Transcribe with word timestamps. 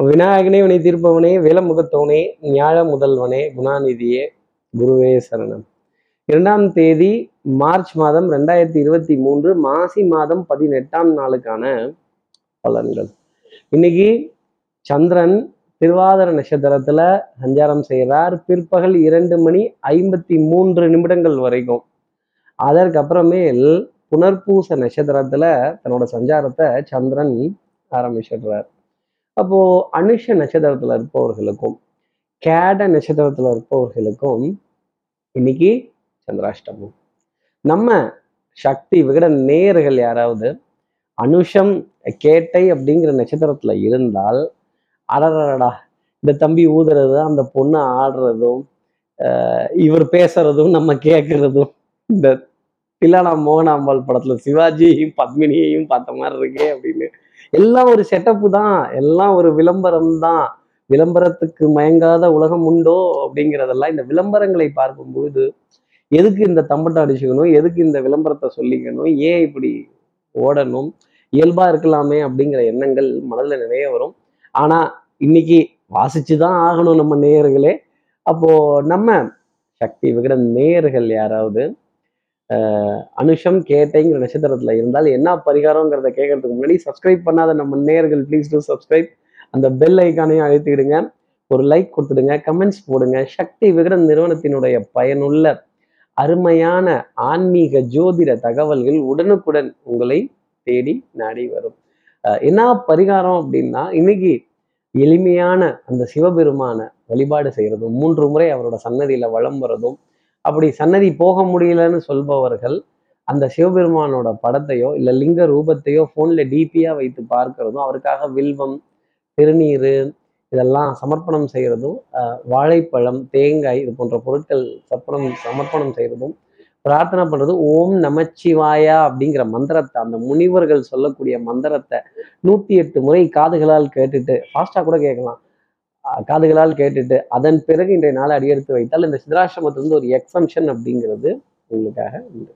விநாயகனே 0.00 0.60
வினை 0.60 0.78
தீர்ப்பவனே 0.78 1.30
வேலமுகத்தவனே 1.46 2.20
ஞாழ 2.42 2.76
முதல்வனே 2.84 3.40
குணாநிதியே 3.56 4.22
குருவே 4.78 5.20
சரணம். 5.30 5.62
இரண்டாம் 6.24 6.72
தேதி 6.72 7.30
மார்ச் 7.40 7.96
மாதம் 7.96 8.30
ரெண்டாயிரத்தி 8.30 8.76
இருபத்தி 8.76 9.16
மூன்று 9.16 9.56
மாசி 9.56 10.04
மாதம் 10.04 10.46
பதினெட்டாம் 10.46 11.18
நாளுக்கான 11.18 11.94
பலன்கள். 12.68 13.08
இன்னைக்கு 13.68 14.34
சந்திரன் 14.80 15.54
திருவாதிர 15.84 16.30
நட்சத்திரத்துல 16.38 17.20
சஞ்சாரம் 17.42 17.80
செய்கிறார் 17.80 18.44
பிற்பகல் 18.44 18.94
இரண்டு 18.94 19.38
மணி 19.38 19.74
ஐம்பத்தி 19.86 20.48
மூன்று 20.48 20.88
நிமிடங்கள் 20.88 21.38
வரைக்கும். 21.38 21.84
அதற்கப்புறமேல் 22.62 23.88
புனர்பூச 24.10 24.76
நட்சத்திரத்துல 24.76 25.44
தன்னோட 25.84 26.04
சஞ்சாரத்தை 26.12 26.82
சந்திரன் 26.84 27.58
ஆரம்பிச்சிடுறார். 27.90 28.68
அப்போ 29.36 29.88
அனுஷ 29.92 30.34
நட்சத்திரத்துல 30.34 30.96
இருப்பவர்களுக்கும் 30.96 31.76
கேட 32.46 32.78
நட்சத்திரத்துல 32.88 33.50
இருப்பவர்களுக்கும் 33.50 34.58
இன்னைக்கு 35.32 35.92
சந்திராஷ்டமம். 36.28 36.92
நம்ம 37.60 38.10
சக்தி 38.50 39.02
விகட 39.02 39.28
நேயர்கள் 39.28 39.96
யாராவது 39.96 40.60
அனுஷம் 41.22 41.86
கேட்டை 42.18 42.72
அப்படிங்கிற 42.72 43.12
நட்சத்திரத்துல 43.14 43.72
இருந்தால் 43.82 44.52
அடடடா 45.08 45.70
இந்த 46.22 46.32
தம்பி 46.32 46.68
ஊதுறது 46.68 47.22
அந்த 47.22 47.50
பொண்ணு 47.52 47.78
ஆடுறதும் 47.78 48.62
இவர் 49.74 50.04
பேசுறதும் 50.12 50.70
நம்ம 50.70 50.94
கேட்கறதும் 50.94 51.70
இந்த 52.06 52.48
தில்லானா 53.02 53.32
மோகனாம்பாள் 53.46 54.06
படத்துல 54.06 54.36
சிவாஜியையும் 54.44 55.14
பத்மினியையும் 55.16 55.86
பார்த்த 55.86 56.12
மாதிரி 56.12 56.36
இருக்கே 56.38 56.66
அப்படின்னு 56.74 57.08
எல்லாம் 57.52 57.88
ஒரு 57.94 58.02
செட்டப்பு 58.10 58.46
தான். 58.58 58.76
எல்லாம் 59.00 59.34
ஒரு 59.38 59.48
விளம்பரம் 59.58 60.12
தான். 60.26 60.44
விளம்பரத்துக்கு 60.90 61.64
மயங்காத 61.76 62.24
உலகம் 62.36 62.64
உண்டோ 62.70 62.96
அப்படிங்கிறதெல்லாம் 63.24 63.92
இந்த 63.94 64.04
விளம்பரங்களை 64.10 64.68
பார்க்கும் 64.80 65.12
பொழுது 65.16 65.44
எதுக்கு 66.12 66.42
இந்த 66.50 66.62
தம்பட்டம் 66.72 67.04
அடிச்சுக்கணும்? 67.04 67.50
எதுக்கு 67.58 67.80
இந்த 67.88 67.98
விளம்பரத்தை 68.06 68.48
சொல்லிக்கணும்? 68.58 69.10
ஏன் 69.30 69.42
இப்படி 69.46 69.70
ஓடணும்? 70.34 70.88
இயல்பா 71.32 71.64
இருக்கலாமே 71.72 72.18
அப்படிங்கிற 72.26 72.60
எண்ணங்கள் 72.72 73.08
மனதில் 73.30 73.62
நிறைய 73.64 73.84
வரும். 73.94 74.14
ஆனா 74.62 74.78
இன்னைக்கு 75.26 75.58
வாசிச்சு 75.96 76.34
தான் 76.44 76.58
ஆகணும் 76.68 77.00
நம்ம 77.02 77.16
நேயர்களே. 77.26 77.72
அப்போ 78.26 78.50
நம்ம 78.92 79.16
சக்தி 79.80 80.08
விகிட 80.16 80.34
நேயர்கள் 80.56 81.08
யாராவது 81.20 81.62
அனுஷம் 83.22 83.58
கேட்டைங்கிற 83.70 84.18
நட்சத்திரத்துல 84.24 84.72
இருந்தால் 84.72 85.06
என்ன 85.06 85.36
பரிகாரங்கிறத 85.36 86.08
கேட்கறதுக்கு 86.18 86.56
முன்னாடி 86.60 86.78
சப்ஸ்கிரைப் 86.86 87.20
பண்ணாத 87.26 87.54
நம்ம 87.54 87.76
நேயர்கள் 87.76 88.26
ப்ளீஸ் 88.26 88.50
டூ 88.50 88.60
சப்ஸ்கிரைப் 88.74 89.08
அந்த 89.50 89.70
பெல் 89.70 89.96
ஐக்கானையும் 89.96 90.46
அழுத்திடுங்க. 90.46 91.12
ஒரு 91.46 91.64
லைக் 91.64 91.88
கொடுத்துடுங்க 91.96 92.40
கமெண்ட்ஸ் 92.46 92.84
போடுங்க. 92.86 93.24
சக்தி 93.24 93.72
விகடன் 93.72 94.06
நிறுவனத்தினுடைய 94.06 94.84
பயனுள்ள 94.92 95.64
அருமையான 96.14 97.10
ஆன்மீக 97.14 97.78
ஜோதிட 97.78 98.40
தகவல்கள் 98.40 98.98
உடனுக்குடன் 98.98 99.76
உங்களை 99.82 100.30
தேடி 100.62 101.04
நாடி 101.10 101.48
வரும். 101.48 101.74
ஆஹ் 102.28 102.40
என்ன 102.40 102.72
பரிகாரம் 102.88 103.38
அப்படின்னா 103.42 103.92
இன்னைக்கு 103.92 104.40
எளிமையான 104.92 105.82
அந்த 105.86 106.08
சிவபெருமான 106.14 106.88
வழிபாடு 107.06 107.52
செய்யறதும் 107.56 107.98
மூன்று 108.00 108.28
முறை 108.28 108.54
அவரோட 108.54 108.76
சன்னதியில 108.88 109.30
வளம் 109.30 109.62
வரதும் 109.62 109.96
அப்படி 110.44 110.68
சன்னதி 110.80 111.08
போக 111.20 111.44
முடியலன்னு 111.50 112.00
சொல்பவர்கள் 112.08 112.76
அந்த 113.28 113.44
சிவபெருமானோட 113.54 114.28
படத்தையோ 114.44 114.88
இல்லை 114.98 115.12
லிங்க 115.14 115.42
ரூபத்தையோ 115.52 116.02
ஃபோனில் 116.10 116.48
டிபியாக 116.52 116.96
வைத்து 116.96 117.22
பார்க்கறதும் 117.34 117.84
அவருக்காக 117.84 118.28
வில்வம் 118.36 118.76
திருநீர் 119.38 119.92
இதெல்லாம் 120.52 120.90
சமர்ப்பணம் 121.00 121.46
செய்கிறதும் 121.52 121.98
வாழைப்பழம் 122.52 123.20
தேங்காய் 123.34 123.82
இது 123.82 123.92
போன்ற 123.92 124.16
பொருட்கள் 124.26 124.64
சப்பனம் 124.90 125.28
சமர்ப்பணம் 125.44 125.94
செய்கிறதும் 125.98 126.34
பிரார்த்தனை 126.84 127.24
பண்ணுறது 127.24 127.54
ஓம் 127.70 127.94
நமச்சிவாயா 128.04 128.96
அப்படிங்கிற 129.06 129.42
மந்திரத்தை 129.54 129.98
அந்த 130.02 130.16
முனிவர்கள் 130.28 130.82
சொல்லக்கூடிய 130.82 131.34
மந்திரத்தை 131.48 131.98
நூற்றி 132.40 132.74
எட்டு 132.82 133.00
முறை 133.00 133.22
காதுகளால் 133.36 133.88
கேட்டுட்டு 133.96 134.36
ஃபாஸ்ட்டாக 134.48 134.84
கூட 134.84 134.96
கேட்கலாம். 134.98 135.40
காதுகளால் 136.04 136.74
கேட்டுட்டு 136.80 137.20
அதன் 137.28 137.64
பிறகு 137.66 137.92
இன்றைய 137.92 138.18
நாள் 138.18 138.30
அடியெடுத்து 138.30 138.72
வைத்தால் 138.74 139.04
இந்த 139.04 139.20
சிதராசிரமத்திலிருந்து 139.24 139.98
ஒரு 140.00 140.06
எக்ஸம்ஷன் 140.06 140.68
அப்படிங்கிறது 140.74 141.40
உங்களுக்காக 141.66 142.24
உண்டு. 142.32 142.54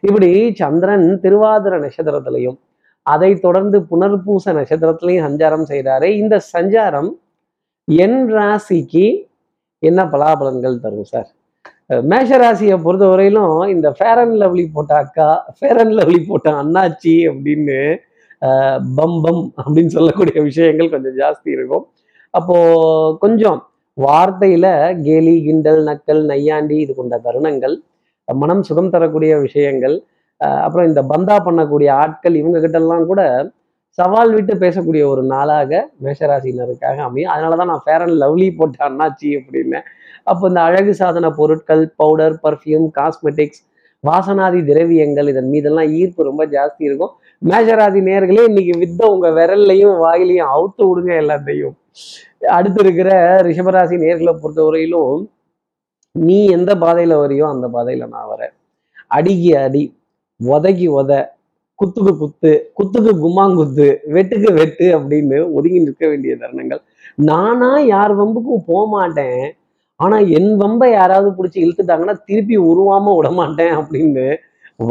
இப்படி 0.00 0.54
சந்திரன் 0.54 1.20
திருவாதிர 1.20 1.74
நட்சத்திரத்திலையும் 1.84 2.58
அதை 3.02 3.34
தொடர்ந்து 3.36 3.80
புனர்பூச 3.80 4.52
நட்சத்திரத்திலையும் 4.52 5.26
சஞ்சாரம் 5.26 5.66
செய்கிறாரு 5.68 6.04
இந்த 6.04 6.40
சஞ்சாரம் 6.56 7.10
என் 7.84 8.32
ராசிக்கு 8.32 9.24
என்ன 9.78 10.04
பலாபலன்கள் 10.04 10.80
தரும் 10.80 11.04
சார்? 11.04 11.28
மேஷ 12.02 12.38
ராசியை 12.38 12.82
பொறுத்த 12.82 13.06
வரையிலும் 13.06 13.60
இந்த 13.60 13.92
ஃபேர் 13.92 14.18
அண்ட் 14.18 14.42
லவ்லி 14.42 14.68
போட்ட 14.72 14.94
அக்கா 14.94 15.54
ஃபேர் 15.58 15.78
அண்ட் 15.78 15.92
லவ்லி 15.92 16.24
போட்ட 16.26 16.50
அண்ணாச்சி 16.50 17.14
அப்படின்னு 17.32 17.98
அஹ் 18.42 18.80
பம் 18.96 19.18
பம் 19.24 19.44
அப்படின்னு 19.66 19.86
சொல்லக்கூடிய 19.86 20.42
விஷயங்கள் 20.42 20.90
கொஞ்சம் 20.90 21.16
ஜாஸ்தி 21.16 21.48
இருக்கும். 21.48 21.84
அப்போ 22.38 22.56
கொஞ்சம் 23.24 23.58
வார்த்தையில 23.98 24.66
கேலி 25.06 25.34
கிண்டல் 25.46 25.82
நக்கல் 25.88 26.22
நையாண்டி 26.30 26.76
இது 26.84 26.92
கொண்ட 26.94 27.16
தருணங்கள் 27.26 27.76
மனம் 28.28 28.62
சுகம் 28.68 28.92
தரக்கூடிய 28.94 29.32
விஷயங்கள் 29.46 29.94
அப்புறம் 30.64 30.88
இந்த 30.90 31.02
பந்தா 31.12 31.36
பண்ணக்கூடிய 31.46 31.90
ஆட்கள் 32.02 32.34
இவங்க 32.40 32.58
கிட்டெல்லாம் 32.64 33.04
கூட 33.10 33.22
சவால் 33.98 34.32
விட்டு 34.36 34.54
பேசக்கூடிய 34.62 35.02
ஒரு 35.12 35.22
நாளாக 35.32 35.70
மேஷராசினருக்காக 36.04 36.98
அமையும். 37.06 37.30
அதனால 37.34 37.56
தான் 37.60 37.70
நான் 37.72 37.84
ஃபேர் 37.84 38.02
அண்ட் 38.06 38.16
லவ்லி 38.22 38.48
போட்ட 38.58 38.82
அண்ணாச்சி 38.88 39.30
அப்படின்னேன் 39.38 39.86
அப்போ 40.30 40.44
இந்த 40.50 40.60
அழகு 40.68 40.92
சாதன 41.00 41.30
பொருட்கள் 41.38 41.84
பவுடர் 42.00 42.36
பர்ஃப்யூம் 42.44 42.86
காஸ்மெட்டிக்ஸ் 42.98 43.62
வாசனாதி 44.04 44.60
திரவியங்கள் 44.70 45.30
இதன் 45.32 45.50
மீதெல்லாம் 45.54 45.90
ஈர்ப்பு 46.00 46.28
ரொம்ப 46.30 46.42
ஜாஸ்தி 46.56 46.82
இருக்கும். 46.88 47.12
மேஷராசி 47.42 48.00
நேர்களே 48.10 48.44
இன்னைக்கு 48.50 48.74
வித்த 48.82 49.00
உங்க 49.14 49.28
விரல்லையும் 49.38 49.96
வாயிலையும் 50.04 50.52
அவுத்து 50.54 50.82
விடுங்க 50.90 51.12
எல்லாத்தையும். 51.22 51.74
அடுத்து 52.56 52.80
இருக்கிற 52.84 53.10
ரிஷபராசி 53.46 53.96
நேர்களை 54.04 54.32
பொறுத்தவரையிலும் 54.42 55.22
நீ 56.14 56.38
எந்த 56.56 56.72
பாதையில 56.82 57.14
வரியோ 57.22 57.46
அந்த 57.54 57.66
பாதையில 57.76 58.06
நான் 58.14 58.30
வரேன். 58.32 58.54
அடிக்கு 59.16 59.50
அடி 59.64 59.84
உதைக்கு 60.40 60.86
உத 61.00 61.12
குத்துக்கு 61.80 62.12
குத்து 62.20 62.50
குத்துக்கு 62.78 63.12
குமாங்குத்து 63.24 63.86
வெட்டுக்கு 64.14 64.50
வெட்டு 64.58 64.86
அப்படின்னு 64.98 65.38
ஒதுங்கி 65.56 65.80
நிற்க 65.86 66.04
வேண்டிய 66.12 66.34
தருணங்கள். 66.42 66.82
நானா 67.30 67.70
யார் 67.94 68.12
வம்புக்கும் 68.20 68.66
போக 68.70 68.82
மாட்டேன். 68.94 69.42
ஆனா 70.00 70.16
என் 70.38 70.52
வம்பை 70.62 70.88
யாராவது 70.92 71.28
பிடிச்சி 71.36 71.58
இழுத்துட்டாங்கன்னா 71.64 72.16
திருப்பி 72.28 72.56
உருவாம 72.70 73.14
விட 73.16 73.28
மாட்டேன் 73.40 73.74
அப்படின்னு 73.80 74.26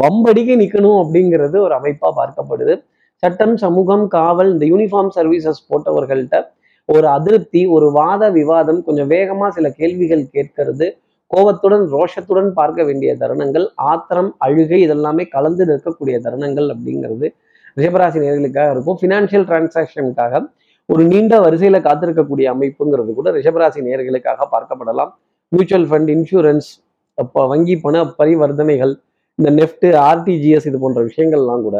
வம்படிக்க 0.02 0.56
நிக்கணும் 0.62 1.00
அப்படிங்கிறது 1.02 1.56
ஒரு 1.66 1.74
அமைப்பா 1.80 2.08
பார்க்கப்படுது. 2.20 2.74
சட்டம் 3.22 3.56
சமூகம் 3.64 4.04
காவல் 4.14 4.50
இந்த 4.54 4.64
யூனிஃபார்ம் 4.72 5.12
சர்வீசஸ் 5.18 5.60
போட்டவர்கள்ட்ட 5.70 6.38
ஒரு 6.88 7.06
அதிருப்தி 7.16 7.60
ஒரு 7.76 7.86
வாத 7.98 8.24
விவாதம் 8.38 8.80
கொஞ்சம் 8.86 9.10
வேகமாக 9.14 9.50
சில 9.56 9.68
கேள்விகள் 9.80 10.22
கேட்கறது 10.34 10.86
கோபத்துடன் 11.30 11.84
ரோஷத்துடன் 11.94 12.50
பார்க்க 12.58 12.80
வேண்டிய 12.88 13.12
தருணங்கள் 13.22 13.66
ஆத்திரம் 13.92 14.30
அழுகை 14.46 14.78
இதெல்லாமே 14.86 15.24
கலந்து 15.34 15.64
நிற்கக்கூடிய 15.70 16.16
தருணங்கள் 16.26 16.68
அப்படிங்கிறது 16.74 17.26
ரிஷபராசி 17.78 18.18
நேர்களுக்காக 18.24 18.68
இருக்கும். 18.74 18.98
ஃபினான்ஷியல் 19.00 19.46
டிரான்சாக்ஷனுக்காக 19.48 20.42
ஒரு 20.88 21.02
நீண்ட 21.12 21.34
வரிசையில் 21.44 21.84
காத்திருக்கக்கூடிய 21.86 22.46
அமைப்புங்கிறது 22.54 23.12
கூட 23.18 23.28
ரிஷபராசி 23.38 23.80
நேர்களுக்காக 23.88 24.46
பார்க்கப்படலாம். 24.54 25.10
மியூச்சுவல் 25.52 25.88
ஃபண்ட் 25.90 26.10
இன்சூரன்ஸ் 26.16 26.68
அப்போ 27.18 27.42
வங்கி 27.52 27.74
பண 27.84 28.04
பரிவர்த்தனைகள் 28.20 28.94
இந்த 29.38 29.50
நெஃப்ட் 29.60 29.86
ஆர்டிஜிஎஸ் 30.10 30.68
இது 30.70 30.78
போன்ற 30.84 31.00
விஷயங்கள்லாம் 31.08 31.64
கூட 31.66 31.76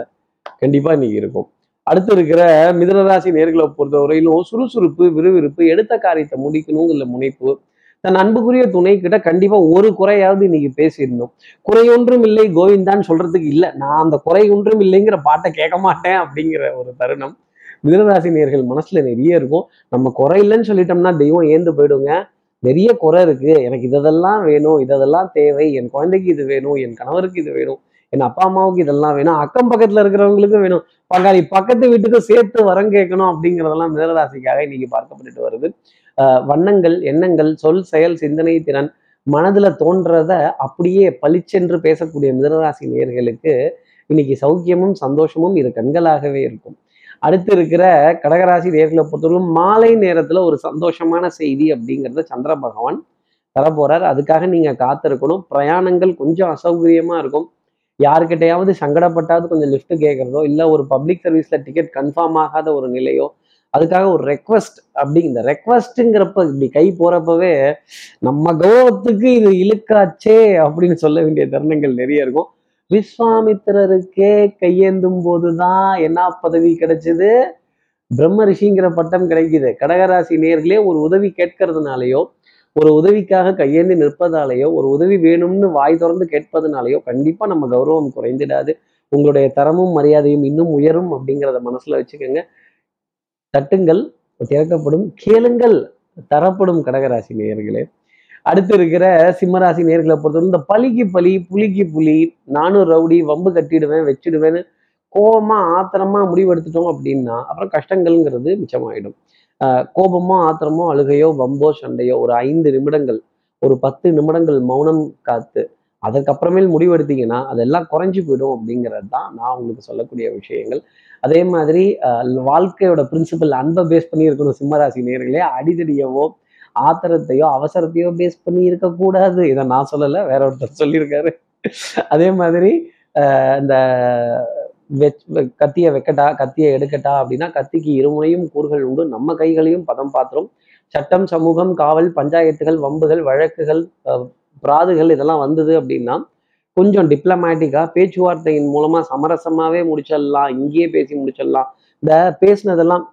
கண்டிப்பாக 0.63 0.97
இன்னைக்கு 0.99 1.19
இருக்கும். 1.23 1.49
அடுத்து 1.87 2.13
இருக்கிற 2.13 2.73
மிதனராசி 2.73 3.31
நேர்களை 3.37 3.65
பொறுத்தவரையிலும் 3.79 4.41
சுறுசுறுப்பு 4.41 5.13
விறுவிறுப்பு 5.13 5.67
எடுத்த 5.67 5.99
காரியத்தை 5.99 6.37
முடிக்கணுங்கிற 6.45 7.05
முனைப்பு. 7.07 7.61
தன் 8.01 8.15
அன்புக்குரிய 8.15 8.65
துணை 8.67 9.01
கிட்ட 9.01 9.21
கண்டிப்பா 9.21 9.59
ஒரு 9.59 9.89
குறையாவது 9.99 10.43
இன்னைக்கு 10.43 10.71
பேசிடணும் 10.81 11.31
குறையொன்றும் 11.69 12.25
இல்லை 12.27 12.45
கோவிந்தான்னு 12.55 13.09
சொல்றதுக்கு 13.09 13.49
இல்லை. 13.55 13.69
நான் 13.75 14.03
அந்த 14.05 14.17
குறை 14.17 14.51
ஒன்றும் 14.51 14.81
இல்லைங்கிற 14.81 15.17
பாட்டை 15.23 15.51
கேட்க 15.51 15.79
மாட்டேன் 15.79 16.19
அப்படிங்கிற 16.25 16.75
ஒரு 16.77 16.95
தருணம். 16.99 17.39
மிதனராசி 17.85 18.29
நேர்கள் 18.37 18.65
மனசுல 18.73 19.03
நிறைய 19.03 19.41
இருக்கும். 19.41 19.65
நம்ம 19.89 20.13
குறை 20.15 20.49
இல்லைன்னு 20.49 20.69
சொல்லிட்டோம்னா 20.69 21.17
தெய்வம் 21.17 21.49
ஏந்து 21.55 21.73
போயிடுங்க. 21.79 22.11
நிறைய 22.59 22.93
குறை 22.93 23.23
இருக்கு. 23.23 23.53
எனக்கு 23.63 23.87
இதெல்லாம் 23.87 24.45
வேணும் 24.45 24.79
இதெல்லாம் 24.79 25.31
தேவை. 25.33 25.73
என் 25.73 25.91
குழந்தைக்கு 25.91 26.31
இது 26.31 26.47
வேணும் 26.47 26.75
என் 26.75 26.95
கணவருக்கு 26.95 27.43
இது 27.43 27.53
வேணும். 27.53 27.81
என் 28.17 28.27
அப்பா 28.27 28.45
அம்மாவுக்கு 28.45 28.83
இதெல்லாம் 28.83 29.15
வேணும். 29.15 29.35
அக்கம் 29.35 29.71
பக்கத்துல 29.71 30.01
இருக்கிறவங்களுக்கும் 30.03 30.61
வேணும். 30.61 30.85
பங்காளி 31.15 31.47
பக்கத்து 31.49 31.85
வீட்டுக்கும் 31.91 32.27
சேர்த்து 32.29 32.65
வரம் 32.65 32.91
கேட்கணும் 32.91 33.31
அப்படிங்கிறதெல்லாம் 33.33 33.93
மிதராசிக்காக 33.97 34.63
இன்னைக்கு 34.63 34.89
பார்க்கப்பட்டுட்டு 34.93 35.41
வருது. 35.47 35.69
ஆஹ் 36.21 36.45
வண்ணங்கள் 36.45 37.03
எண்ணங்கள் 37.03 37.55
சொல் 37.55 37.83
செயல் 37.83 38.17
சிந்தனை 38.17 38.61
திறன் 38.61 38.91
மனதுல 39.33 39.69
தோன்றத 39.81 40.51
அப்படியே 40.59 41.07
பளிச்சென்று 41.19 41.77
பேசக்கூடிய 41.79 42.31
மிதனராசி 42.39 42.85
நேர்களுக்கு 42.85 43.71
இன்னைக்கு 44.07 44.35
சௌக்கியமும் 44.43 44.93
சந்தோஷமும் 44.93 45.57
இரு 45.57 45.73
கண்களாகவே 45.75 46.41
இருக்கும். 46.43 46.77
அடுத்து 47.19 47.53
இருக்கிற 47.53 48.13
கடகராசி 48.13 48.69
நேர்களை 48.77 49.05
பொறுத்தவரைக்கும் 49.05 49.53
மாலை 49.53 49.97
நேரத்துல 49.97 50.45
ஒரு 50.45 50.59
சந்தோஷமான 50.63 51.27
செய்தி 51.27 51.73
அப்படிங்கிறத 51.73 52.21
சந்திர 52.21 52.55
பகவான் 52.55 53.05
தரப்போறார். 53.61 54.05
அதுக்காக 54.13 54.47
நீங்க 54.47 54.73
காத்திருக்கணும். 54.73 55.43
பிரயாணங்கள் 55.55 56.17
கொஞ்சம் 56.17 56.57
அசௌகரியமா 56.57 57.19
இருக்கும். 57.19 57.51
யாருக்கிட்டையாவது 58.01 58.73
சங்கடப்பட்டாவது 58.81 59.47
கொஞ்சம் 59.49 59.71
லிஃப்ட் 59.71 59.95
கேட்கறதோ 60.05 60.41
இல்லை 60.45 60.65
ஒரு 60.67 60.83
பப்ளிக் 60.87 61.23
சர்வீஸ்ல 61.25 61.59
டிக்கெட் 61.63 61.91
கன்ஃபார்ம் 61.95 62.39
ஆகாத 62.45 62.69
ஒரு 62.75 62.89
நிலையோ 62.91 63.27
அதுக்காக 63.75 64.05
ஒரு 64.13 64.25
ரெக்வஸ்ட் 64.25 64.79
அப்படி 64.93 65.21
இந்த 65.21 65.41
ரெக்வஸ்ட்டுங்கிறப்ப 65.43 66.45
இப்படி 66.49 66.69
கை 66.69 66.85
போறப்பவே 66.99 67.55
நம்ம 68.19 68.53
கௌரவத்துக்கு 68.53 69.29
இது 69.39 69.51
இழுக்காச்சே 69.65 70.37
அப்படின்னு 70.67 70.97
சொல்ல 71.05 71.23
வேண்டிய 71.23 71.47
தருணங்கள் 71.47 71.95
நிறைய 71.95 72.25
இருக்கும். 72.25 72.49
விஸ்வாமித்திரருக்கே 72.91 74.33
கையேந்தும் 74.61 75.21
போதுதான் 75.23 75.93
என்ன 76.07 76.29
பதவி 76.41 76.71
கிடைச்சது? 76.81 77.31
பிரம்ம 78.11 78.45
ரிஷிங்கிற 78.45 78.89
பட்டம் 78.95 79.29
கிடைக்குது. 79.31 79.71
கடகராசி 79.81 80.35
நேர்களே 80.45 80.79
ஒரு 80.85 80.99
உதவி 81.01 81.29
கேட்கறதுனாலயோ 81.39 82.21
ஒரு 82.77 82.91
உதவிக்காக 82.99 83.53
கையேந்தி 83.61 83.95
நிற்பதாலேயோ 84.01 84.67
ஒரு 84.79 84.87
உதவி 84.95 85.17
வேணும்னு 85.27 85.69
வாய் 85.77 85.99
திறந்து 86.01 86.25
கேட்பதுனாலயோ 86.33 86.99
கண்டிப்பா 87.09 87.45
நம்ம 87.53 87.69
கௌரவம் 87.75 88.11
குறைந்திடாது. 88.17 88.73
உங்களுடைய 89.13 89.47
தரமும் 89.59 89.93
மரியாதையும் 89.99 90.45
இன்னும் 90.49 90.73
உயரும் 90.77 91.11
அப்படிங்கிறத 91.17 91.59
மனசுல 91.69 91.99
வச்சுக்கோங்க. 92.01 92.41
தட்டுங்கள் 93.55 94.03
திறக்கப்படும் 94.51 95.07
கேளுங்கள் 95.23 95.77
தரப்படும் 96.33 96.81
கடகராசி 96.87 97.33
நேயர்களே. 97.41 97.83
அடுத்து 98.51 98.73
இருக்கிற 98.79 99.05
சிம்மராசி 99.41 99.83
நேர்களை 99.91 100.17
பொறுத்தவரை 100.23 100.49
இந்த 100.49 100.61
பலிக்கு 100.73 101.05
பலி 101.15 101.33
புலிக்கு 101.51 101.85
புலி 101.95 102.17
நானும் 102.57 102.87
ரவுடி 102.91 103.17
வம்பு 103.31 103.51
கட்டிடுவேன் 103.57 104.05
வச்சிடுவேன்னு 104.11 104.61
கோபமாக 105.15 105.73
ஆத்திரமா 105.79 106.21
முடிவெடுத்துட்டோம் 106.33 106.91
அப்படின்னா 106.93 107.37
அப்புறம் 107.49 107.73
கஷ்டங்கள்ங்கிறது 107.77 108.51
மிச்சமாயிடும். 108.63 109.17
கோபமோ 109.97 110.37
ஆத்திரமோ 110.49 110.85
அழுகையோ 110.93 111.29
வம்போ 111.41 111.69
சண்டையோ 111.81 112.15
ஒரு 112.25 112.33
ஐந்து 112.47 112.69
நிமிடங்கள் 112.77 113.21
ஒரு 113.63 113.75
பத்து 113.85 114.07
நிமிடங்கள் 114.13 114.59
மௌனம் 114.71 115.03
காத்து 115.23 115.63
அதற்கப்புறமேல் 116.03 116.69
முடிவெடுத்தீங்கன்னா 116.75 117.39
அதெல்லாம் 117.53 117.87
குறைஞ்சு 117.93 118.21
போயிடும் 118.27 118.55
அப்படிங்கிறது 118.57 119.09
தான் 119.15 119.29
நான் 119.39 119.55
உங்களுக்கு 119.59 119.87
சொல்லக்கூடிய 119.89 120.27
விஷயங்கள். 120.39 120.81
அதே 121.23 121.41
மாதிரி 121.55 121.85
வாழ்க்கையோட 122.51 123.03
பிரின்சிபல் 123.13 123.55
அன்பை 123.61 123.85
பேஸ் 123.93 124.11
பண்ணி 124.11 124.29
இருக்கணும் 124.31 124.59
சிம்மராசி 124.61 125.07
நேர்களே. 125.09 125.43
அடிதடியவோ 125.59 126.25
ஆத்திரத்தையோ 126.77 127.47
அவசரத்தையோ 127.59 128.09
பேஸ் 128.21 128.37
பண்ணி 128.45 128.63
இருக்கக்கூடாது. 128.71 129.43
இதை 129.53 129.65
நான் 129.75 129.91
சொல்லலை 129.93 130.23
வேற 130.33 130.41
ஒருத்தர் 130.49 130.81
சொல்லியிருக்காரு. 130.83 131.33
அதே 132.15 132.29
மாதிரி 132.43 132.73
ஆஹ் 133.21 133.57
இந்த 133.61 133.75
வெச் 134.87 135.25
வெ- 135.35 135.49
கத்தியை 135.57 135.93
வைக்கட்டா 135.93 136.37
கத்தியை 136.37 136.75
எடுக்கட்டா 136.75 137.09
அப்படின்னா 137.09 137.47
கத்திக்கு 137.51 137.91
இருமுனையும் 138.01 138.51
கூறுகள் 138.53 138.83
உண்டு. 138.83 139.05
நம்ம 139.07 139.35
கைகளையும் 139.35 139.85
பதம் 139.85 140.11
பார்த்துரும் 140.15 140.49
சட்டம் 140.87 141.27
சமூகம் 141.27 141.75
காவல் 141.75 142.13
பஞ்சாயத்துகள் 142.13 142.79
வம்புகள் 142.79 143.23
வழக்குகள் 143.23 143.89
பிராதுகள் 144.63 145.11
இதெல்லாம் 145.11 145.39
வந்தது 145.39 145.81
அப்படின்னா 145.81 146.23
கொஞ்சம் 146.73 147.11
டிப்ளமேட்டிக்காக 147.11 147.91
பேச்சுவார்த்தையின் 147.95 148.71
மூலமாக 148.71 149.05
சமரசமாகவே 149.11 149.83
முடிச்சிடலாம். 149.91 150.51
இங்கேயே 150.51 150.89
பேசி 150.89 151.17
முடிச்சிடலாம். 151.17 151.69
இந்த 151.99 152.37
பேசினதெல்லாம் 152.41 153.05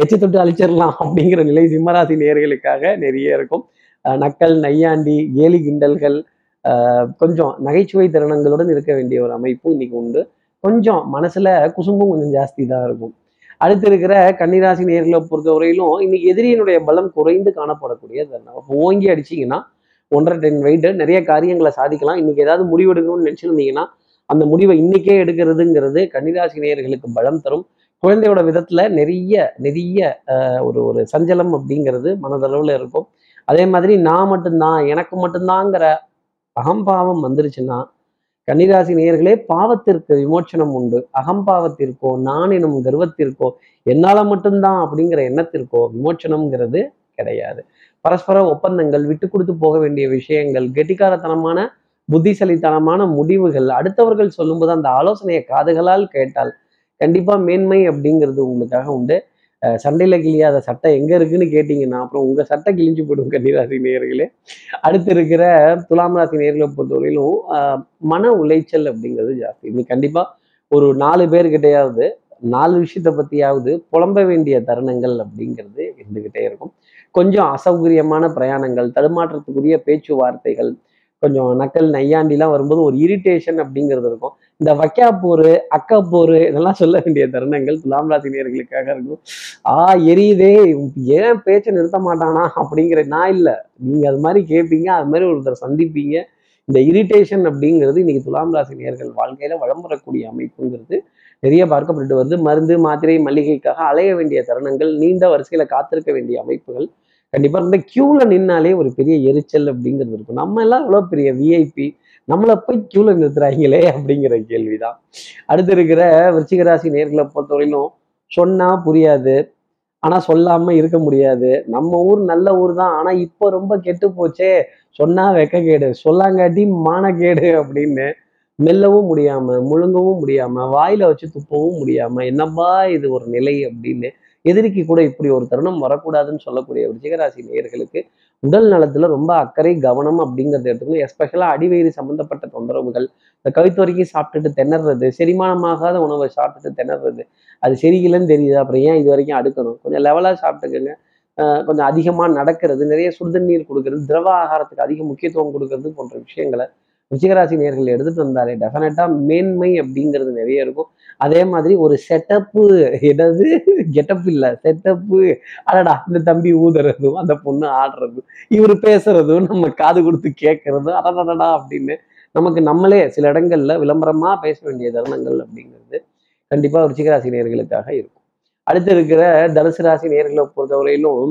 எச்சு 0.00 0.18
தொட்டு 0.18 0.38
அழிச்சிடலாம் 0.38 0.92
அப்படிங்கிற 1.00 1.44
நிலை 1.44 1.64
சிம்மராசி 1.64 2.16
நேர்களுக்காக 2.22 2.96
நிறைய 2.98 3.34
இருக்கும். 3.34 3.64
நக்கல் 4.04 4.58
நையாண்டி 4.58 5.32
கேலி 5.34 5.58
கிண்டல்கள் 5.58 6.24
கொஞ்சம் 7.16 7.54
நகைச்சுவை 7.58 8.08
தருணங்களுடன் 8.08 8.70
இருக்க 8.70 8.94
வேண்டிய 8.94 9.22
ஒரு 9.22 9.32
அமைப்பும் 9.32 9.72
இன்னைக்கு 9.72 9.96
உண்டு. 9.96 10.28
கொஞ்சம் 10.64 11.02
மனசுல 11.14 11.48
குசும்பும் 11.76 12.10
கொஞ்சம் 12.12 12.32
ஜாஸ்தி 12.36 12.62
தான் 12.72 12.84
இருக்கும். 12.88 13.14
அடுத்து 13.64 13.86
இருக்கிற 13.90 14.14
கன்னிராசி 14.40 14.82
நேர்களை 14.90 15.18
பொறுத்தவரையிலும் 15.30 15.94
இன்னைக்கு 16.04 16.26
எதிரியினுடைய 16.32 16.78
பலம் 16.88 17.10
குறைந்து 17.16 17.50
காணப்படக்கூடிய 17.58 18.20
தருணம் 18.30 18.58
அப்போ 18.60 18.74
ஓங்கி 18.86 19.06
அடிச்சீங்கன்னா 19.14 19.58
ஒன்றரை 20.12 20.36
டென் 20.42 20.60
வெயிட்டு 20.66 20.90
நிறைய 21.00 21.18
காரியங்களை 21.30 21.70
சாதிக்கலாம். 21.78 22.18
இன்னைக்கு 22.20 22.44
ஏதாவது 22.46 22.64
முடிவு 22.72 22.92
எடுக்கணும்னு 22.92 23.26
நினச்சிருந்தீங்கன்னா 23.28 23.84
அந்த 24.30 24.44
முடிவை 24.52 24.74
இன்னைக்கே 24.82 25.16
எடுக்கிறதுங்கிறது 25.24 26.00
கன்னிராசி 26.14 26.56
நேயர்களுக்கு 26.64 27.08
பலம் 27.18 27.42
தரும். 27.44 27.64
குழந்தையோட 28.02 28.40
விதத்துல 28.48 28.80
நிறைய 28.98 29.34
நிறைய 29.66 30.00
ஒரு 30.68 30.80
ஒரு 30.88 31.00
சஞ்சலம் 31.12 31.52
அப்படிங்கிறது 31.58 32.10
மனதளவில் 32.24 32.74
இருக்கும். 32.78 33.06
அதே 33.48 33.64
மாதிரி 33.72 33.94
நான் 34.08 34.30
மட்டும்தான் 34.32 34.80
எனக்கு 34.92 35.14
மட்டும்தாங்கிற 35.24 35.84
அகம்பாவம் 36.56 37.24
வந்துருச்சுன்னா 37.26 37.78
கன்னிராசி 38.48 38.92
நேர்களே 38.98 39.32
பாவத்திற்கு 39.52 40.12
விமோச்சனம் 40.20 40.74
உண்டு. 40.78 40.98
அகம்பாவத்திற்கோ 41.20 42.10
நான் 42.28 42.52
எனும் 42.58 42.76
கர்வத்திற்கோ 42.86 43.48
என்னால 43.86 44.18
மட்டும்தான் 44.30 44.78
அப்படிங்கிற 44.84 45.20
எண்ணத்திற்கோ 45.30 45.80
விமோச்சனம்ங்கிறது 45.96 46.80
கிடையாது. 47.18 47.60
பரஸ்பர 48.04 48.38
ஒப்பந்தங்கள் 48.52 49.04
விட்டு 49.10 49.26
கொடுத்து 49.28 49.54
போக 49.64 49.74
வேண்டிய 49.78 50.06
விஷயங்கள் 50.08 50.66
கெட்டிக்காரத்தனமான 50.76 51.58
புத்திசலித்தனமான 52.08 53.00
முடிவுகள் 53.16 53.68
அடுத்தவர்கள் 53.78 54.36
சொல்லும்போது 54.38 54.72
அந்த 54.76 54.88
ஆலோசனையை 54.98 55.42
காதுகளால் 55.52 56.06
கேட்டால் 56.14 56.52
கண்டிப்பா 57.00 57.34
மேன்மை 57.48 57.80
அப்படிங்கிறது 57.90 58.40
உங்களுக்காக 58.48 58.88
உண்டு. 58.98 59.16
சண்டையில 59.62 60.16
கிழியாத 60.18 60.58
சட்டை 60.58 60.90
எங்க 60.98 61.14
இருக்குன்னு 61.14 61.44
கேட்டிங்கன்னா 61.44 61.98
அப்புறம் 61.98 62.24
உங்க 62.24 62.44
சட்டை 62.44 62.74
கிழிஞ்சு 62.74 63.02
போயிடும் 63.06 63.32
கன்னிராசி 63.34 63.78
நேர்களே 63.78 64.26
அடுத்து 64.80 65.10
இருக்கிற 65.12 65.42
துலாம் 65.88 66.16
ராசி 66.16 66.36
நேர்களை 66.36 66.68
பொறுத்தவரையிலும் 66.76 67.38
ஆஹ் 67.56 67.80
மன 67.98 68.30
உளைச்சல் 68.30 68.88
அப்படிங்கிறது 68.92 69.32
ஜாஸ்தி. 69.42 69.70
நீ 69.70 69.82
கண்டிப்பா 69.82 70.38
ஒரு 70.68 70.94
நாலு 70.94 71.26
பேர்கிட்டயாவது 71.26 72.06
நாலு 72.40 72.78
விஷயத்தை 72.78 73.12
பத்தியாவது 73.14 73.70
புலம்ப 73.92 74.26
வேண்டிய 74.26 74.60
தருணங்கள் 74.60 75.16
அப்படிங்கிறது 75.24 75.84
இருந்துகிட்டே 76.00 76.42
இருக்கும். 76.42 76.72
கொஞ்சம் 77.10 77.56
அசௌகரியமான 77.56 78.24
பிரயாணங்கள் 78.36 78.88
தடுமாற்றத்துக்குரிய 78.94 79.76
பேச்சுவார்த்தைகள் 79.76 80.70
கொஞ்சம் 81.22 81.50
நக்கல் 81.60 81.88
நையாண்டிலாம் 81.96 82.52
வரும்போது 82.54 82.80
ஒரு 82.88 82.96
இரிட்டேஷன் 83.04 83.58
அப்படிங்கிறது 83.64 84.08
இருக்கும். 84.10 84.34
இந்த 84.60 84.70
வக்கா 84.80 85.08
போரு 85.24 85.52
அக்கா 85.76 85.96
போரு 86.12 86.36
இதெல்லாம் 86.50 86.78
சொல்ல 86.82 86.96
வேண்டிய 87.04 87.24
தருணங்கள் 87.34 87.80
துலாம் 87.84 88.10
ராசினியர்களுக்காக 88.12 88.86
இருக்கும். 88.96 89.20
ஆ 89.72 89.76
எரியுதே 90.12 90.52
ஏன் 91.20 91.40
பேச்சை 91.46 91.72
நிறுத்த 91.78 92.00
மாட்டானா 92.08 92.44
அப்படிங்கிற 92.62 93.02
நான் 93.14 93.32
இல்லை. 93.36 93.54
நீங்க 93.88 94.04
அது 94.12 94.20
மாதிரி 94.26 94.42
கேட்பீங்க 94.52 94.88
அது 94.98 95.08
மாதிரி 95.12 95.26
ஒருத்தர் 95.30 95.62
சந்திப்பீங்க. 95.66 96.16
இந்த 96.68 96.78
இரிட்டேஷன் 96.90 97.44
அப்படிங்கிறது 97.50 97.98
இன்னைக்கு 98.04 98.24
துலாம் 98.28 98.54
ராசி 98.56 98.74
நேர்கள் 98.82 99.12
வாழ்க்கையில 99.20 99.58
வளம் 99.64 99.84
வரக்கூடிய 99.86 100.22
அமைப்புங்கிறது 100.32 100.96
நிறைய 101.42 101.62
பார்க்கப்பட்டு 101.72 102.14
வருது. 102.20 102.36
மருந்து 102.46 102.74
மாத்திரை 102.86 103.18
மளிகைக்காக 103.26 103.82
அலைய 103.90 104.10
வேண்டிய 104.18 104.38
தருணங்கள் 104.48 104.90
நீண்ட 105.02 105.24
வரிசையில 105.34 105.64
காத்திருக்க 105.74 106.10
வேண்டிய 106.16 106.36
அமைப்புகள். 106.44 106.88
கண்டிப்பா. 107.32 107.58
இந்த 107.60 107.78
க்யூவில் 107.90 108.30
நின்னாலே 108.32 108.70
ஒரு 108.74 108.90
பெரிய 108.94 109.14
எரிச்சல் 109.30 109.68
அப்படிங்கிறது 109.72 110.14
இருக்கும். 110.16 110.36
நம்ம 110.36 110.62
எல்லாம் 110.62 110.84
எவ்வளவு 110.84 111.08
பெரிய 111.08 111.28
விஐபி 111.32 111.86
நம்மளை 112.28 112.54
போய் 112.66 112.86
க்யூவில் 112.90 113.18
நிறுத்துறாங்களே 113.18 113.80
அப்படிங்கிற 113.92 114.34
கேள்விதான். 114.46 114.96
அடுத்து 115.46 115.72
இருக்கிற 115.72 116.00
விருச்சிகராசி 116.34 116.88
நேர்களை 116.96 117.24
பொறுத்தவரையிலும் 117.34 117.90
சொன்னா 118.30 118.68
புரியாது. 118.86 119.36
ஆனா 120.02 120.16
சொல்லாம 120.28 120.70
இருக்க 120.70 120.98
முடியாது. 120.98 121.50
நம்ம 121.66 122.00
ஊர் 122.00 122.20
நல்ல 122.22 122.48
ஊர் 122.58 122.74
தான். 122.74 122.92
ஆனா 122.92 123.10
இப்போ 123.26 123.50
ரொம்ப 123.50 123.72
கெட்டு 123.78 124.08
போச்சே. 124.08 124.50
சொன்னா 124.90 125.24
வெக்கக்கேடு 125.34 125.88
சொல்லாங்காட்டி 126.04 126.62
மானக்கேடு 126.86 127.48
அப்படின்னு 127.60 128.06
மெல்லவும் 128.58 129.08
முடியாம 129.10 129.56
முழுங்கவும் 129.70 130.20
முடியாம 130.22 130.64
வாயில 130.74 131.02
வச்சு 131.06 131.26
துப்பவும் 131.26 131.76
முடியாம 131.80 132.24
என்னப்பா 132.24 132.70
இது 132.86 133.06
ஒரு 133.10 133.26
நிலை 133.26 133.54
அப்படின்னு 133.66 134.08
எதிரிக்கு 134.50 134.82
கூட 134.90 135.00
இப்படி 135.10 135.28
ஒரு 135.36 135.44
தருணம் 135.52 135.80
வரக்கூடாதுன்னு 135.84 136.44
சொல்லக்கூடிய 136.46 136.82
விருச்சிகராசி 136.90 137.46
நேயர்களுக்கு 137.48 138.00
உடல் 138.42 138.68
நலத்துல 138.72 139.08
ரொம்ப 139.14 139.30
அக்கறை 139.44 139.72
கவனம் 139.86 140.20
அப்படிங்கறத 140.24 140.68
எடுத்துக்கணும். 140.72 141.02
எஸ்பெஷலா 141.06 141.46
அடிவயிறு 141.54 141.90
சம்பந்தப்பட்ட 141.98 142.44
தொந்தரவுகள் 142.56 143.06
இந்த 143.38 143.50
கழுத்து 143.56 143.80
வரைக்கும் 143.82 144.10
சாப்பிட்டுட்டு 144.14 144.50
திணறது 144.60 145.08
செரிமானமாகாத 145.18 145.96
உணவை 146.06 146.28
சாப்பிட்டுட்டு 146.38 146.78
திணறது 146.80 147.22
அது 147.62 147.74
சரியில்லைன்னு 147.84 148.30
தெரியுது. 148.34 148.56
அப்புறம் 148.62 148.84
ஏன் 148.90 148.98
இது 149.02 149.10
வரைக்கும் 149.14 149.38
அடுக்கணும்? 149.40 149.78
கொஞ்சம் 149.84 150.04
லெவலா 150.08 150.32
சாப்பிட்டுக்கோங்க. 150.44 150.94
கொஞ்சம் 151.66 151.88
அதிகமா 151.90 152.24
நடக்கிறது 152.38 152.84
நிறைய 152.92 153.08
சுடுதண்ணீர் 153.18 153.68
கொடுக்கறது 153.70 154.02
திரவ 154.10 154.28
ஆகாரத்துக்கு 154.42 154.86
அதிக 154.86 155.00
முக்கியத்துவம் 155.10 155.52
கொடுக்கறது 155.56 155.90
போன்ற 155.98 156.14
விஷயங்களை 156.26 156.66
ரிச்சிகராசி 157.12 157.54
நேர்கள் 157.60 157.92
எடுத்துட்டு 157.92 158.22
வந்தாலே 158.24 158.54
டெஃபினட்டா 158.54 159.04
மேன்மை 159.28 159.80
அப்படிங்கிறது 159.80 160.32
நிறைய 160.32 160.64
இருக்கும். 160.64 160.88
அதே 161.16 161.44
மாதிரி 161.44 161.74
ஒரு 161.74 161.94
செட்டப்பு 161.98 162.62
என்னது? 163.10 163.46
கெட்டப் 163.90 164.26
இல்ல 164.26 164.58
செட்டப்பு 164.62 165.20
அடடா 165.64 165.94
இந்த 166.08 166.18
தம்பி 166.18 166.50
ஊதுறதும் 166.54 167.14
அந்த 167.14 167.34
பொண்ணு 167.34 167.66
ஆடுறதும் 167.66 168.26
இவர் 168.48 168.74
பேசுறதும் 168.76 169.48
நம்ம 169.48 169.70
காது 169.70 170.02
கொடுத்து 170.02 170.34
கேட்கறதும் 170.44 170.98
அடடடா 171.00 171.48
அப்படின்னு 171.58 171.96
நமக்கு 172.34 172.60
நம்மளே 172.62 173.00
சில 173.08 173.32
இடங்கள்ல 173.32 173.74
விளம்பரமா 173.84 174.30
பேச 174.40 174.58
வேண்டிய 174.62 174.88
தருணங்கள் 174.92 175.38
அப்படிங்கிறது 175.44 175.98
கண்டிப்பா 176.50 176.84
ரிச்சிகராசி 176.84 177.28
நேர்களுக்காக 177.34 177.88
இருக்கும். 177.90 178.24
அடுத்து 178.66 178.90
இருக்கிற 178.90 179.22
தனுசு 179.48 179.82
ராசி 179.82 180.08
நேர்களை 180.08 180.44
பொறுத்தவரையிலும் 180.56 181.30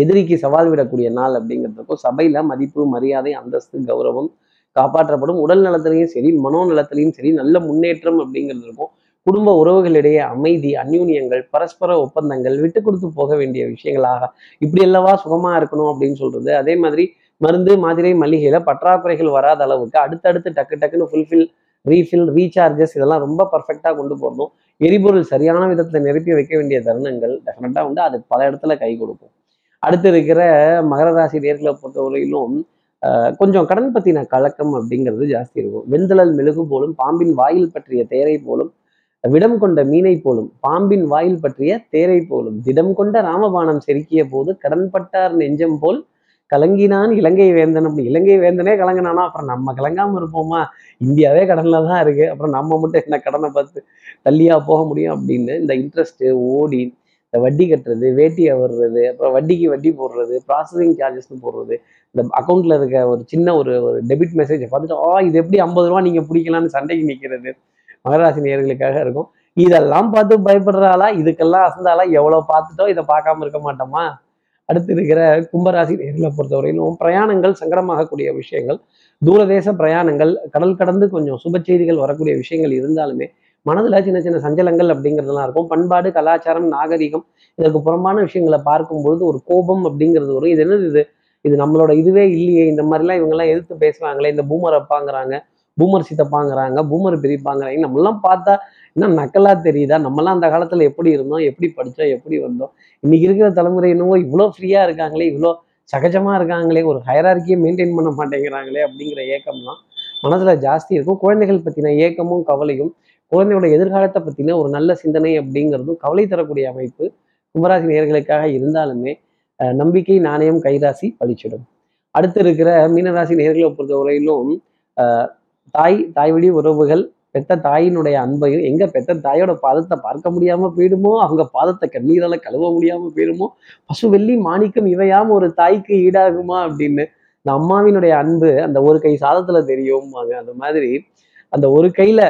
எதிரிக்கு 0.00 0.36
சவால் 0.44 0.70
விடக்கூடிய 0.72 1.08
நாள் 1.18 1.34
அப்படிங்கிறதுக்கும் 1.38 2.00
சபையில 2.06 2.42
மதிப்பு 2.50 2.82
மரியாதை 2.94 3.32
அந்தஸ்து 3.40 3.78
கௌரவம் 3.90 4.30
காப்பாற்றப்படும். 4.76 5.38
உடல் 5.44 5.62
நலத்திலையும் 5.66 6.10
சரி 6.14 6.28
மனோ 6.44 6.60
நலத்திலையும் 6.70 7.14
சரி 7.16 7.30
நல்ல 7.40 7.58
முன்னேற்றம் 7.68 8.20
அப்படிங்கிறது 8.24 8.66
இருக்கும். 8.66 8.90
குடும்ப 9.26 9.54
உறவுகளிடையே 9.62 10.20
அமைதி 10.34 10.70
அந்யூன்யங்கள் 10.82 11.42
பரஸ்பர 11.54 11.96
ஒப்பந்தங்கள் 12.04 12.56
விட்டு 12.64 12.80
கொடுத்து 12.84 13.08
போக 13.18 13.30
வேண்டிய 13.40 13.62
விஷயங்களாக 13.72 14.28
இப்படி 14.64 14.82
அல்லவா 14.88 15.12
சுகமா 15.24 15.50
இருக்கணும் 15.60 15.90
அப்படின்னு 15.92 16.18
சொல்றது. 16.22 16.50
அதே 16.60 16.76
மாதிரி 16.84 17.04
மருந்து 17.40 17.74
மாத்திரை 17.84 18.12
மளிகையில 18.22 18.60
பற்றாக்குறைகள் 18.68 19.30
வராத 19.36 19.60
அளவுக்கு 19.66 19.98
அடுத்தடுத்து 20.04 20.50
டக்கு 20.58 20.78
டக்குன்னு 20.82 21.10
ஃபுல்ஃபில் 21.10 21.46
ரீஃபில் 21.86 22.26
ரீசார்ஜஸ் 22.38 22.96
இதெல்லாம் 22.96 23.22
ரொம்ப 23.26 23.42
பர்ஃபெக்டாக 23.52 23.94
கொண்டு 24.00 24.16
போகணும் 24.22 24.50
எரிபொருள் 24.80 25.30
சரியான 25.32 25.62
விதத்தில் 25.70 26.06
நிரப்பி 26.08 26.32
வைக்க 26.38 26.52
வேண்டிய 26.58 26.78
தருணங்கள் 26.88 27.34
டெஃபினட்டாக 27.46 27.88
உண்டு. 27.88 28.02
அது 28.08 28.16
பல 28.32 28.40
இடத்துல 28.50 28.74
கை 28.82 28.90
கொடுக்கும். 29.02 29.32
அடுத்து 29.86 30.08
இருக்கிற 30.12 30.40
மகர 30.90 31.08
ராசி 31.16 31.38
நேர்களை 31.44 31.72
பொறுத்தவரையிலும் 31.82 32.56
கொஞ்சம் 33.40 33.68
கடன் 33.70 33.92
பற்றின 33.94 34.24
கலக்கம் 34.32 34.72
அப்படிங்கிறது 34.78 35.26
ஜாஸ்தி 35.34 35.58
இருக்கும். 35.62 35.86
வெண்தளல் 35.92 36.32
மெழுகு 36.38 36.62
போலும் 36.72 36.92
பாம்பின் 37.02 37.34
வாயில் 37.40 37.72
பற்றிய 37.74 38.02
தேரை 38.12 38.36
போலும் 38.48 38.70
விடம் 39.24 39.56
கொண்ட 39.62 39.80
மீனை 39.92 40.12
போலும் 40.26 40.48
பாம்பின் 40.66 41.06
வாயில் 41.12 41.40
பற்றிய 41.44 41.72
தேரை 41.94 42.18
போலும் 42.30 42.58
திடம் 42.66 42.92
கொண்ட 42.98 43.16
ராமபானம் 43.28 43.82
செருக்கிய 43.86 44.22
போது 44.34 44.50
கடன்பட்டார் 44.64 45.34
நெஞ்சம் 45.40 45.78
போல் 45.82 45.98
கலங்கினான் 46.52 47.10
இலங்கை 47.18 47.48
வேந்தன் 47.56 47.86
அப்படி. 47.88 48.04
இலங்கை 48.10 48.36
வேந்தனே 48.44 48.72
கலங்கினானா 48.80 49.24
அப்புறம் 49.28 49.50
நம்ம 49.52 49.74
கலங்காமல் 49.80 50.20
இருப்போமா? 50.20 50.60
இந்தியாவே 51.00 51.42
கடனில் 51.50 51.86
தான் 51.88 52.00
இருக்குது 52.04 52.30
அப்புறம் 52.32 52.54
நம்ம 52.58 52.78
மட்டும் 52.82 53.02
என்ன 53.06 53.18
கடனை 53.26 53.50
பார்த்து 53.56 53.80
தள்ளியாக 54.26 54.60
போக 54.70 54.80
முடியும் 54.90 55.14
அப்படின்னு 55.16 55.54
இந்த 55.62 55.74
இன்ட்ரெஸ்ட்டு 55.82 56.32
ஓடி 56.54 56.82
இந்த 57.32 57.40
வட்டி 57.44 57.64
கட்டுறது 57.70 58.06
வேட்டியை 58.18 58.54
வர்றது 58.60 59.02
அப்புறம் 59.10 59.34
வட்டிக்கு 59.34 59.66
வட்டி 59.72 59.90
போடுறது 59.98 60.36
ப்ராசஸிங் 60.48 60.94
சார்ஜஸ்னு 61.00 61.36
போடுறது. 61.44 61.74
இந்த 62.14 62.22
அக்கௌண்ட்ல 62.40 62.76
இருக்க 62.78 63.02
ஒரு 63.10 63.22
சின்ன 63.32 63.54
ஒரு 63.58 63.72
ஒரு 63.88 63.98
டெபிட் 64.10 64.34
மெசேஜை 64.40 64.68
பார்த்துட்டு 64.70 64.96
ஆ 65.08 65.10
இது 65.26 65.38
எப்படி 65.42 65.58
ஐம்பது 65.66 65.88
ரூபா 65.90 66.00
நீங்க 66.08 66.22
பிடிக்கலாம்னு 66.30 66.72
சண்டைக்கு 66.76 67.04
நிற்கிறது 67.10 67.50
மகராசி 68.06 68.40
நேர்களுக்காக 68.46 68.98
இருக்கும். 69.04 69.28
இதெல்லாம் 69.56 70.08
பார்த்து 70.14 70.34
பயப்படுறாளா? 70.48 71.06
இதுக்கெல்லாம் 71.20 71.66
அசந்தாலா 71.68 72.04
எவ்வளவு 72.18 72.42
பார்த்துட்டோம்? 72.52 72.90
இதை 72.94 73.02
பார்க்காம 73.12 73.42
இருக்க 73.44 73.60
மாட்டோமா? 73.66 74.04
அடுத்து 74.68 74.90
இருக்கிற 74.96 75.20
கும்பராசி 75.52 75.94
நேர்களை 76.00 76.30
பொறுத்தவரையிலும் 76.36 76.96
பிரயாணங்கள் 77.02 77.54
சங்கடமாகக்கூடிய 77.60 78.28
விஷயங்கள் 78.40 78.78
தூரதேச 79.22 79.68
பிரயாணங்கள் 79.80 80.32
கடல் 80.54 80.78
கடந்து 80.80 81.06
கொஞ்சம் 81.14 81.38
சுப 81.44 81.58
செய்திகள் 81.68 82.02
வரக்கூடிய 82.02 82.34
விஷயங்கள் 82.42 82.74
இருந்தாலுமே 82.80 83.26
மனதில் 83.66 84.04
சின்ன 84.06 84.20
சின்ன 84.20 84.38
சஞ்சலங்கள் 84.46 84.92
அப்படிங்கிறதுலாம் 84.94 85.46
இருக்கும். 85.46 85.68
பண்பாடு 85.72 86.12
கலாச்சாரம் 86.12 86.68
நாகரிகம் 86.74 87.24
இதற்கு 87.58 87.80
புறம்பான 87.86 88.20
விஷயங்களை 88.26 88.58
பார்க்கும்பொழுது 88.70 89.22
ஒரு 89.30 89.38
கோபம் 89.50 89.84
அப்படிங்கிறது 89.88 90.32
வரும். 90.36 90.52
இது 90.54 90.62
என்னது 90.64 90.86
இது? 90.92 91.02
இது 91.44 91.54
நம்மளோட 91.62 91.92
இதுவே 92.02 92.24
இல்லையே. 92.36 92.64
இந்த 92.66 92.82
மாதிரிலாம் 92.82 93.18
இவங்கெல்லாம் 93.20 93.50
எதிர்த்து 93.52 93.82
பேசுறாங்களே. 93.84 94.30
இந்த 94.34 94.44
பூமர் 94.50 94.78
அப்பாங்கிறாங்க 94.80 95.36
பூமர் 95.78 96.06
சித்தப்பாங்கிறாங்க 96.08 96.78
பூமர் 96.90 97.16
பிரிப்பாங்கிறாங்க. 97.24 97.78
நம்மளாம் 97.86 98.20
பார்த்தா 98.26 98.54
இன்னும் 98.96 99.14
நக்கலா 99.18 99.52
தெரியுதா? 99.66 99.96
நம்மலாம் 100.06 100.36
அந்த 100.36 100.48
காலத்துல 100.48 100.86
எப்படி 100.90 101.10
இருந்தோம்? 101.16 101.42
எப்படி 101.50 101.66
படித்தோம் 101.76 102.12
எப்படி 102.16 102.36
வந்தோம்? 102.46 102.72
இன்னைக்கு 103.02 103.26
இருக்கிற 103.28 103.48
தலைமுறை 103.58 103.90
என்னவோ 103.94 104.16
இவ்வளோ 104.24 104.46
ஃப்ரீயாக 104.54 104.86
இருக்காங்களே 104.88 105.28
இவ்வளோ 105.32 105.52
சகஜமாக 105.92 106.34
இருக்காங்களே 106.40 106.82
ஒரு 106.90 106.98
ஹயரார்கியை 107.06 107.56
மெயின்டைன் 107.62 107.94
பண்ண 107.98 108.10
மாட்டேங்கிறாங்களே 108.18 108.82
அப்படிங்கிற 108.86 109.20
ஏக்கம்லாம் 109.36 109.80
மனசுல 110.24 110.52
ஜாஸ்தி 110.66 110.92
இருக்கும். 110.96 111.20
குழந்தைகள் 111.24 111.64
பத்தின 111.66 111.92
ஏக்கமும் 112.06 112.44
கவலையும் 112.50 112.92
குழந்தையோட 113.32 113.66
எதிர்காலத்தை 113.76 114.20
பத்தின 114.22 114.54
ஒரு 114.60 114.68
நல்ல 114.76 114.94
சிந்தனை 115.02 115.32
அப்படிங்கிறதும் 115.40 116.00
கவலை 116.04 116.24
தரக்கூடிய 116.26 116.64
அமைப்பு 116.72 117.04
கும்பராசி 117.54 117.86
நேர்களுக்காக 117.92 118.44
இருந்தாலுமே 118.58 119.12
நம்பிக்கை 119.60 120.16
நாணயம் 120.26 120.60
கைராசி 120.66 121.06
பழிச்சிடும். 121.20 121.64
அடுத்து 122.14 122.38
இருக்கிற 122.44 122.68
மீனராசி 122.94 123.34
நேர்களை 123.40 123.68
பொறுத்த 123.70 123.94
வரையிலும் 124.00 124.50
தாய் 125.74 125.98
தாய் 126.16 126.32
வழி 126.34 126.48
உறவுகள் 126.60 127.02
பெத்த 127.34 127.56
தாயினுடைய 127.66 128.16
அன்பையும் 128.24 128.64
எங்க 128.68 128.84
பெத்த 128.94 129.16
தாயோட 129.26 129.52
பாதத்தை 129.64 129.96
பார்க்க 130.06 130.32
முடியாம 130.36 130.70
போயிடுமோ? 130.76 131.12
அவங்க 131.24 131.42
பாதத்தை 131.56 131.86
கண்ணீரால 131.94 132.36
கழுவ 132.46 132.70
முடியாம 132.76 133.10
போயிடுமோ? 133.16 133.46
பசு 133.90 134.06
வெள்ளி 134.14 134.34
மாணிக்கம் 134.48 134.88
இவையாம 134.94 135.32
ஒரு 135.38 135.48
தாய்க்கு 135.60 135.94
ஈடாகுமா 136.06 136.58
அப்படின்னு 136.66 137.04
இந்த 137.46 137.50
அம்மாவினுடைய 137.58 138.14
அன்பு 138.22 138.50
அந்த 138.66 138.78
ஒரு 138.88 138.98
கை 139.04 139.12
சாதத்துல 139.24 139.60
தெரியும் 139.70 140.08
அந்த 140.42 140.54
மாதிரி 140.62 140.90
அந்த 141.52 141.66
ஒரு 141.76 141.88
கையில 141.98 142.22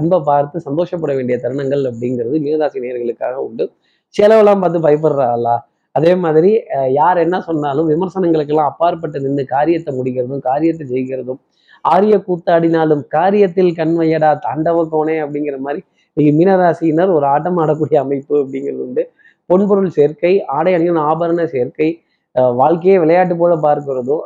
அன்பை 0.00 0.18
பார்த்து 0.30 0.66
சந்தோஷப்பட 0.68 1.12
வேண்டிய 1.18 1.36
தருணங்கள் 1.44 1.82
அப்படிங்கிறது 1.90 2.36
மீனராசி 2.44 2.84
நேர்களுக்காக 2.84 3.36
உண்டு. 3.48 3.64
செலவெல்லாம் 4.14 4.62
பார்த்து 4.62 4.86
பயப்படுறாளா 4.86 5.56
அதே 5.94 6.12
மாதிரி 6.24 6.50
யார் 6.98 7.18
என்ன 7.24 7.36
சொன்னாலும் 7.46 7.88
விமர்சனங்களுக்கெல்லாம் 7.92 8.70
அப்பாற்பட்டு 8.72 9.18
நின்று 9.24 9.44
காரியத்தை 9.54 9.90
முடிக்கிறதும் 9.98 10.42
காரியத்தை 10.50 10.84
ஜெயிக்கிறதும் 10.92 11.40
ஆரிய 11.84 12.14
கூத்தாடினாலும் 12.26 13.02
காரியத்தில் 13.16 13.72
கண்மையடா 13.78 14.30
தாண்டவ 14.46 14.78
கோணே 14.92 15.16
அப்படிங்கிற 15.24 15.56
மாதிரி 15.66 15.80
இன்னைக்கு 16.16 16.32
மீனராசியினர் 16.38 17.12
ஒரு 17.16 17.26
ஆட்டம் 17.34 17.58
ஆடக்கூடிய 17.62 17.98
அமைப்பு 18.04 18.34
அப்படிங்கிறது 18.42 18.82
உண்டு. 18.86 19.02
பொன்பொருள் 19.50 19.90
சேர்க்கை 19.98 20.32
ஆடை 20.56 20.72
அணியும் 20.78 21.00
ஆபரண 21.10 21.44
சேர்க்கை 21.54 21.88
வாழ்க்கையை 22.60 22.96
விளையாட்டு 23.02 23.34
போல 23.40 23.52
பார்க்கிறதும் 23.64 24.24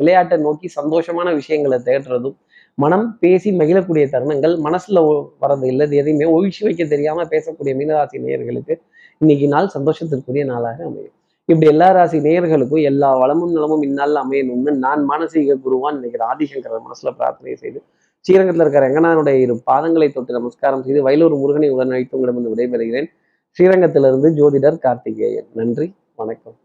விளையாட்டை 0.00 0.36
நோக்கி 0.46 0.68
சந்தோஷமான 0.78 1.28
விஷயங்களை 1.40 1.78
தேடுறதும் 1.88 2.36
மனம் 2.74 3.16
பேசி 3.20 3.50
மகிழக்கூடிய 3.58 4.04
தருணங்கள் 4.14 4.54
மனசுல 4.66 5.00
வரது 5.40 5.66
இல்லது 5.66 5.96
எதையுமே 5.96 6.26
ஒழிச்சு 6.36 6.62
வைக்க 6.62 6.84
தெரியாம 6.84 7.24
பேசக்கூடிய 7.24 7.72
மீனராசி 7.80 8.16
நேயர்களுக்கு 8.26 8.74
இன்னைக்கு 9.18 9.48
நாள் 9.48 9.68
சந்தோஷத்திற்குரிய 9.74 10.44
நாளாக 10.44 10.84
அமையும். 10.84 11.12
இப்படி 11.44 11.66
எல்லா 11.66 11.90
ராசி 11.90 12.18
நேயர்களுக்கும் 12.18 12.82
எல்லா 12.82 13.18
வளமும் 13.18 13.52
நலமும் 13.52 13.82
இந்நாளில் 13.82 14.20
அமையணும்னு 14.22 14.72
நான் 14.84 15.08
மானசீக 15.08 15.56
குருவான் 15.64 15.94
நினைக்கிற 15.94 16.24
ஆதிசங்கர் 16.34 16.86
மனசுல 16.86 17.10
பிரார்த்தனை 17.10 17.54
செய்து 17.54 17.82
ஸ்ரீரங்கத்தில் 18.20 18.64
இருக்கிற 18.64 18.82
ரங்கநாதனுடைய 18.88 19.36
இரு 19.40 19.62
பாதங்களை 19.70 20.12
தொட்டு 20.12 20.32
நமஸ்காரம் 20.32 20.82
செய்து 20.82 21.02
வயலூர் 21.08 21.38
முருகனை 21.38 21.68
உடன் 21.68 21.88
வைத்து 21.88 22.18
உங்களிடம் 22.18 22.56
விடைபெறுகிறேன். 22.56 23.08
ஸ்ரீரங்கத்திலிருந்து 23.58 24.30
ஜோதிடர் 24.40 24.78
கார்த்திகேயன். 24.78 25.48
நன்றி 25.54 25.94
வணக்கம். 26.14 26.56